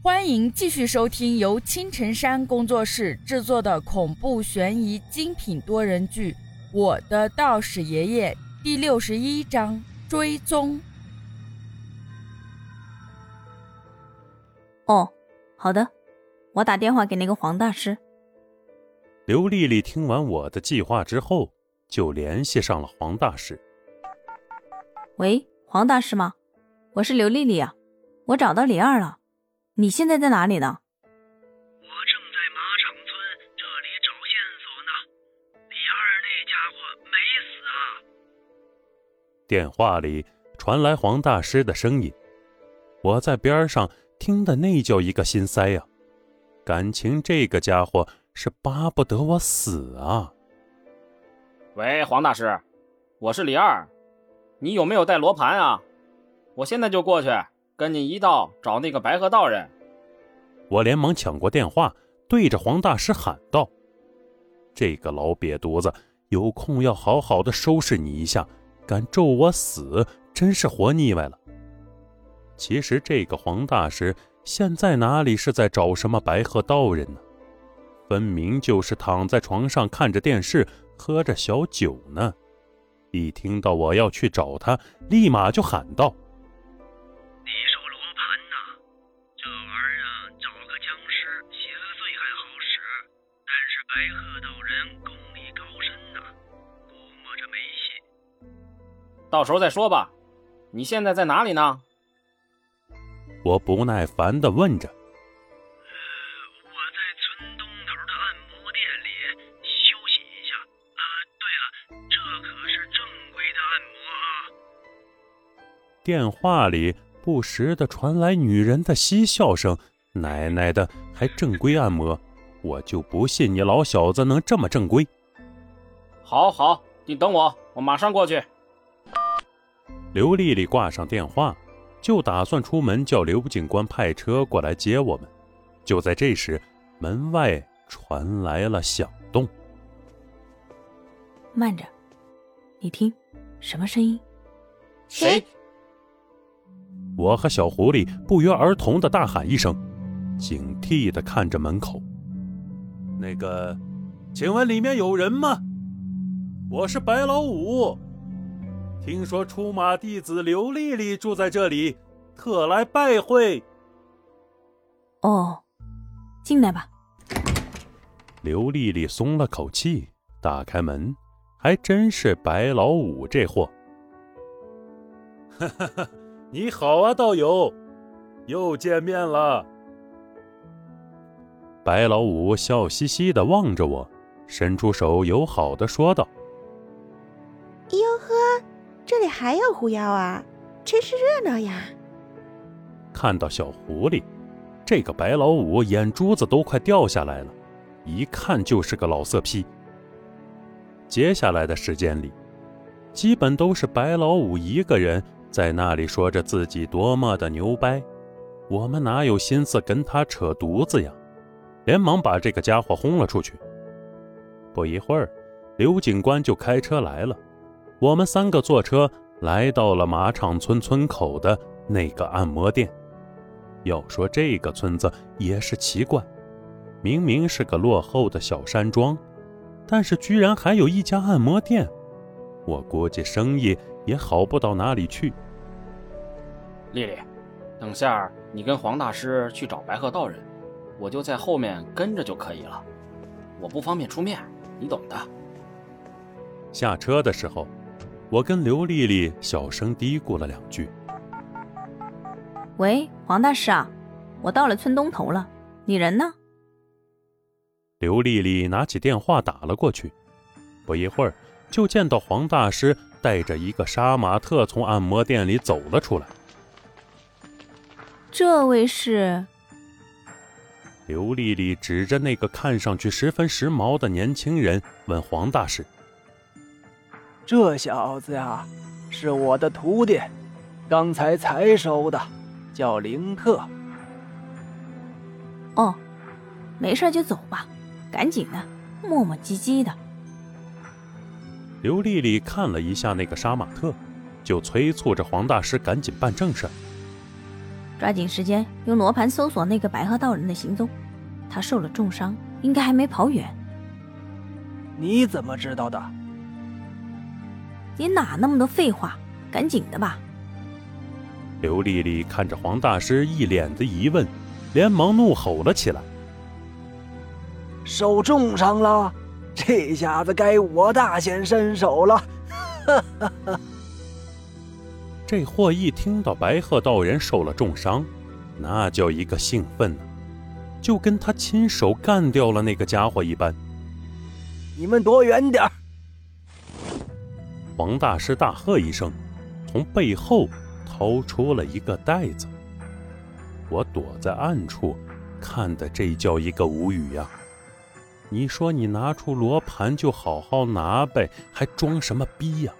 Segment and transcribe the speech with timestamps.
[0.00, 6.32] 欢迎继续收听由青城山工作室制作的恐怖悬疑精品多人剧
[6.72, 8.32] 《我的道士爷爷》
[8.62, 10.80] 第六十一章追踪。
[14.86, 15.08] 哦，
[15.56, 15.88] 好的，
[16.52, 17.98] 我打电话给那个黄大师。
[19.26, 21.50] 刘丽丽听完我的计划之后，
[21.88, 23.60] 就联系上了黄大师。
[25.16, 26.34] 喂，黄大师吗？
[26.92, 27.74] 我是刘丽丽啊，
[28.26, 29.16] 我找到李二了。
[29.80, 30.80] 你现在在哪里呢？
[31.04, 33.14] 我正在马场村
[33.56, 34.90] 这里找线索呢。
[35.70, 35.96] 李二
[36.26, 36.74] 那家伙
[37.04, 37.14] 没
[37.46, 37.78] 死啊！
[39.46, 40.26] 电话里
[40.58, 42.12] 传来黄大师的声音，
[43.04, 43.88] 我在边上
[44.18, 45.86] 听的那叫一个心塞呀！
[46.64, 50.32] 感情这个家伙是巴不得我死啊！
[51.76, 52.60] 喂，黄大师，
[53.20, 53.88] 我是李二，
[54.58, 55.80] 你有没有带罗盘啊？
[56.56, 57.28] 我现在就过去。
[57.78, 59.70] 跟你一道找那个白鹤道人。
[60.68, 61.94] 我连忙抢过电话，
[62.28, 63.70] 对着黄大师喊道
[64.74, 65.92] ：“这个老瘪犊子，
[66.28, 68.44] 有空要好好的收拾你一下！
[68.84, 71.38] 敢咒我死，真是活腻歪了。”
[72.58, 77.20] 其实这个黄大师现在哪里是在找什么白鹤道人呢？
[78.08, 80.66] 分明就是躺在床上看着电视，
[80.98, 82.34] 喝着小酒呢。
[83.12, 84.76] 一听到我要去找他，
[85.08, 86.12] 立马就喊道。
[99.30, 100.10] 到时候再说吧。
[100.70, 101.80] 你现在在哪里呢？
[103.44, 104.88] 我不耐烦的问着。
[104.88, 104.94] 呃，
[106.64, 109.08] 我在村东头的按摩店里
[109.62, 110.52] 休息一下。
[110.96, 111.02] 啊，
[111.38, 111.64] 对了，
[112.10, 112.98] 这可是正
[113.32, 114.20] 规的按摩啊。
[116.02, 119.78] 电话里不时的传来女人的嬉笑声。
[120.12, 122.18] 奶奶的，还正规按摩？
[122.60, 125.06] 我就不信你老小子能这么正规。
[126.24, 128.42] 好好，你等我，我马上过去。
[130.18, 131.56] 刘丽丽挂上电话，
[132.00, 135.28] 就打算出门叫刘警官派车过来接我们。
[135.84, 136.60] 就在这时，
[136.98, 139.46] 门外传来了响动。
[141.54, 141.84] 慢着，
[142.80, 143.12] 你听，
[143.60, 144.18] 什么声音？
[145.06, 145.40] 谁？
[147.16, 149.72] 我和小狐狸不约而同的大喊一声，
[150.36, 152.02] 警惕的看着门口。
[153.20, 153.78] 那个，
[154.34, 155.62] 请问里面有人吗？
[156.68, 157.96] 我是白老五，
[159.08, 161.96] 听说出马弟子刘丽丽住在这里，
[162.36, 163.62] 特来拜会。
[165.22, 165.58] 哦，
[166.44, 166.86] 进来吧。
[168.42, 170.06] 刘丽丽松了口气，
[170.42, 171.16] 打开门，
[171.56, 173.64] 还真是白老五这货。
[175.58, 176.06] 哈哈哈，
[176.50, 177.72] 你好啊，道友，
[178.44, 179.64] 又见面了。
[181.82, 184.06] 白老五笑嘻嘻的望着我，
[184.46, 186.28] 伸出手友好的说道
[189.38, 190.42] ：“还有狐妖啊，
[190.84, 191.84] 真是热闹呀！”
[193.14, 194.20] 看到小狐狸，
[194.84, 197.46] 这个白老五眼珠子都快掉下来了，
[198.04, 199.64] 一看就是个老色批。
[201.06, 202.32] 接下来的时间里，
[203.12, 205.22] 基本都是白老五一个人
[205.52, 208.02] 在那里说着自己多么的牛掰，
[208.68, 211.12] 我们哪有心思跟他扯犊子呀？
[211.84, 213.54] 连忙把这个家伙轰了出去。
[214.74, 215.30] 不一会儿，
[215.76, 217.38] 刘警官就开车来了。
[218.00, 219.10] 我们三个坐车
[219.40, 222.90] 来到了马场村村口的那个按摩店。
[223.84, 226.22] 要说这个村子也是奇怪，
[227.00, 229.16] 明明是个落后的小山庄，
[229.86, 231.88] 但是居然还有一家按摩店。
[232.66, 235.32] 我估计生意也好不到哪里去。
[236.92, 237.14] 丽丽，
[237.78, 240.38] 等下你跟黄大师去找白鹤道人。
[240.98, 242.82] 我就在后面跟着就可以了，
[243.60, 244.40] 我不方便出面，
[244.80, 245.16] 你懂的。
[246.72, 247.68] 下车的时候，
[248.30, 250.86] 我跟刘丽丽小声嘀咕了两句
[252.76, 253.88] ：“喂，黄大师啊，
[254.42, 255.48] 我到了村东头了，
[255.86, 256.30] 你人呢？”
[258.00, 260.12] 刘丽丽拿起电话打了过去，
[260.84, 261.32] 不一会儿
[261.70, 266.26] 就见到黄大师带着一个杀马特从按摩店里走了出来。
[268.30, 269.42] 这位是？
[271.06, 275.82] 刘丽丽指着那个看上去十分时髦的年轻人，问黄大师
[277.48, 278.62] ：“这小子呀，
[279.08, 280.20] 是我的徒弟，
[280.86, 282.20] 刚才才收的，
[282.74, 283.58] 叫林克。”
[285.74, 285.94] 哦，
[286.78, 287.64] 没事就走吧，
[288.12, 288.62] 赶紧的，
[289.08, 289.90] 磨磨唧唧的。
[291.80, 293.94] 刘丽丽看了一下那个杀马特，
[294.44, 296.68] 就催促着黄大师赶紧办正事。
[297.98, 300.86] 抓紧时间用罗盘搜索那个白鹤道人的行踪。
[301.48, 303.48] 他受了重伤，应该还没跑远。
[304.98, 305.98] 你怎么知道的？
[307.98, 309.14] 你哪那么多废话？
[309.50, 310.18] 赶紧的吧！
[311.62, 314.26] 刘丽丽看着黄大师一脸的疑问，
[314.74, 316.00] 连忙怒吼了起来
[317.82, 319.10] ：“受重伤了，
[319.54, 322.16] 这下子该我大显身手了！”
[322.86, 323.60] 哈哈哈！
[325.26, 328.04] 这货一听到白鹤道人受了重伤，
[328.58, 330.02] 那叫一个兴奋呢，
[330.82, 333.54] 就跟他亲手干掉了那个家伙一般。
[334.76, 335.66] 你们躲远点！
[337.78, 339.12] 黄大师大喝一声，
[339.70, 340.48] 从背后
[340.84, 342.48] 掏出了一个袋子。
[343.68, 344.96] 我躲在暗处，
[345.40, 347.30] 看的这叫一个无语呀！
[348.30, 352.72] 你说你拿出罗盘就好好拿呗，还装什么逼呀？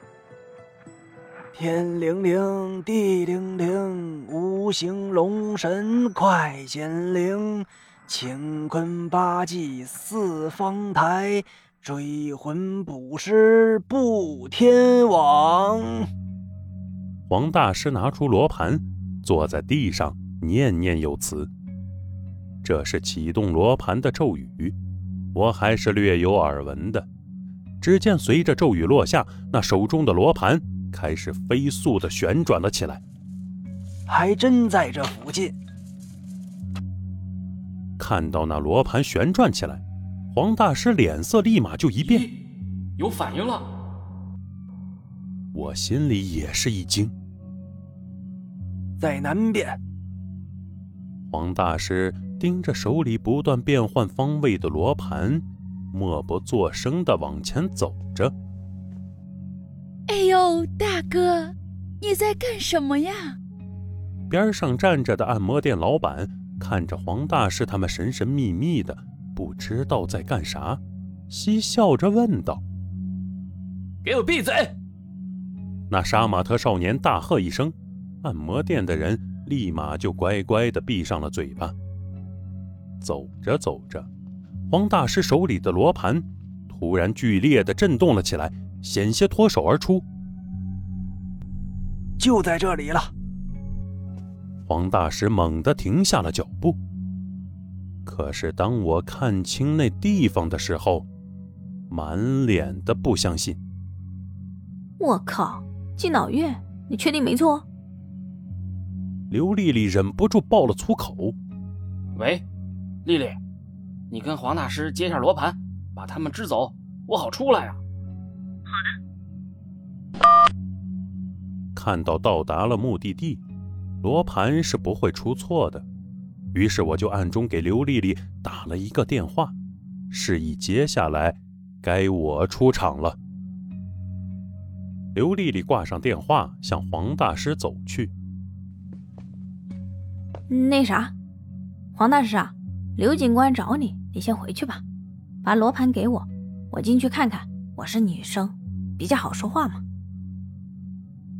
[1.55, 7.65] 天灵灵，地灵灵，无形龙神快显灵，
[8.09, 11.45] 乾坤八纪四方台。
[11.81, 15.81] 追魂捕尸布天网。
[17.29, 18.79] 黄大师拿出罗盘，
[19.23, 21.49] 坐在地上念念有词。
[22.63, 24.75] 这是启动罗盘的咒语，
[25.35, 27.09] 我还是略有耳闻的。
[27.81, 30.61] 只见随着咒语落下，那手中的罗盘
[30.93, 33.01] 开始飞速的旋转了起来。
[34.07, 35.55] 还真在这附近。
[37.99, 39.81] 看到那罗盘旋转起来。
[40.41, 42.31] 黄大师脸色立马就一变，
[42.97, 43.61] 有反应了。
[45.53, 47.11] 我心里也是一惊。
[49.01, 49.77] 在南边，
[51.33, 55.43] 黄大师盯着手里不断变换方位的罗盘，
[55.93, 58.33] 默不作声的往前走着。
[60.07, 61.53] 哎呦，大哥，
[62.01, 63.11] 你在干什么呀？
[64.31, 66.29] 边上站着的按摩店老板
[66.61, 68.97] 看着黄大师他们神神秘秘的。
[69.39, 70.77] 不知道在干啥，
[71.29, 72.61] 嬉笑着问道
[74.03, 74.53] ：“给我闭嘴！”
[75.89, 77.73] 那杀马特少年大喝一声，
[78.25, 81.73] 按摩店的人立马就乖乖的闭上了嘴巴。
[83.01, 84.05] 走着走着，
[84.73, 86.21] 黄大师手里的罗盘
[86.69, 88.53] 突然剧烈的震动了起来，
[88.83, 90.03] 险些脱手而出。
[92.19, 93.01] 就在这里了！
[94.67, 96.77] 黄大师猛地停下了脚步。
[98.09, 101.07] 可是当我看清那地方的时候，
[101.91, 103.55] 满脸的不相信。
[104.99, 105.63] 我靠，
[105.95, 106.59] 敬老院？
[106.89, 107.63] 你确定没错？
[109.29, 111.35] 刘丽丽忍不住爆了粗口。
[112.17, 112.43] 喂，
[113.05, 113.27] 丽丽，
[114.11, 115.55] 你跟黄大师接下罗盘，
[115.95, 116.73] 把他们支走，
[117.07, 117.77] 我好出来啊。
[118.65, 118.73] 好
[120.19, 120.21] 的。
[121.75, 123.39] 看到到达了目的地，
[124.03, 125.85] 罗盘是不会出错的。
[126.55, 129.53] 于是我就暗中给刘丽丽打了一个电话，
[130.11, 131.37] 示意接下来
[131.81, 133.17] 该我出场了。
[135.15, 138.11] 刘丽丽挂上电话，向黄大师走去。
[140.49, 141.13] 那啥，
[141.93, 142.55] 黄大师啊，
[142.97, 144.81] 刘警官找你，你先回去吧，
[145.43, 146.27] 把罗盘给我，
[146.73, 147.47] 我进去看看。
[147.77, 148.49] 我是女生，
[148.99, 149.75] 比较好说话嘛。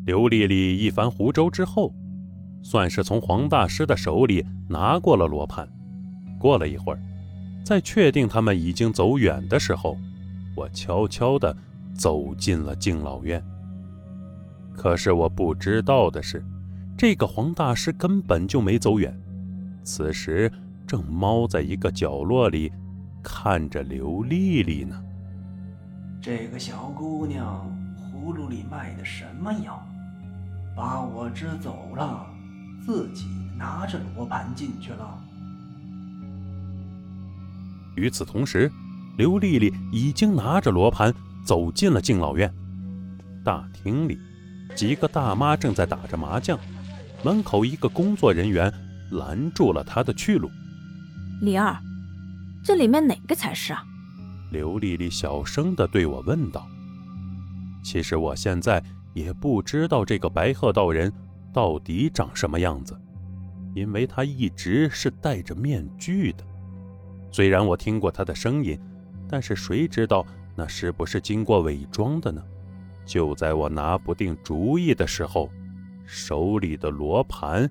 [0.07, 1.95] 刘丽丽一番胡诌之后。
[2.63, 5.69] 算是从黄大师的手里拿过了罗盘。
[6.39, 7.01] 过了一会儿，
[7.65, 9.97] 在确定他们已经走远的时候，
[10.55, 11.57] 我悄悄地
[11.95, 13.43] 走进了敬老院。
[14.73, 16.45] 可是我不知道的是，
[16.97, 19.13] 这个黄大师根本就没走远，
[19.83, 20.51] 此时
[20.87, 22.73] 正猫在一个角落里
[23.23, 25.03] 看着刘丽丽呢。
[26.21, 29.85] 这个小姑娘葫芦里卖的什么药？
[30.77, 32.27] 把我支走了。
[32.89, 35.23] 自己拿着罗盘进去了。
[37.97, 38.73] 与此同时，
[39.19, 41.13] 刘丽丽已经拿着罗盘
[41.45, 42.51] 走进了敬老院。
[43.45, 44.19] 大厅里，
[44.75, 46.59] 几个大妈正在打着麻将，
[47.23, 48.73] 门口一个工作人员
[49.11, 50.51] 拦住了她的去路。
[51.43, 51.77] 李二，
[52.65, 53.85] 这里面哪个才是啊？
[54.51, 56.67] 刘丽丽小声的对我问道。
[57.83, 61.13] 其实我现在也不知道这个白鹤道人。
[61.53, 62.99] 到底长什么样子？
[63.75, 66.45] 因为他一直是戴着面具的。
[67.31, 68.79] 虽然我听过他的声音，
[69.29, 70.27] 但是谁知道
[70.57, 72.43] 那是不是经过伪装的呢？
[73.05, 75.49] 就在我拿不定主意的时候，
[76.05, 77.71] 手里的罗盘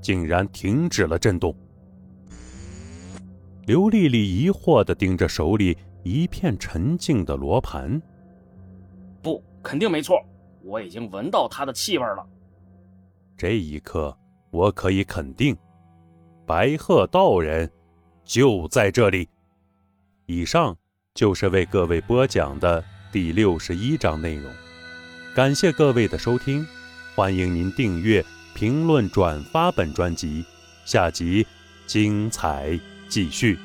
[0.00, 1.54] 竟然停止了震动。
[3.66, 8.00] 刘丽丽疑惑地盯着手里一片沉静的罗盘。
[9.22, 10.22] 不，肯定没错，
[10.62, 12.26] 我已经闻到它的气味了。
[13.36, 14.16] 这一刻，
[14.50, 15.56] 我可以肯定，
[16.46, 17.70] 白鹤道人
[18.24, 19.28] 就在这里。
[20.26, 20.76] 以上
[21.14, 24.50] 就是为各位播讲的第六十一章内容，
[25.34, 26.64] 感谢各位的收听，
[27.14, 28.24] 欢迎您订阅、
[28.54, 30.44] 评论、转发本专辑，
[30.84, 31.46] 下集
[31.86, 33.58] 精彩继续。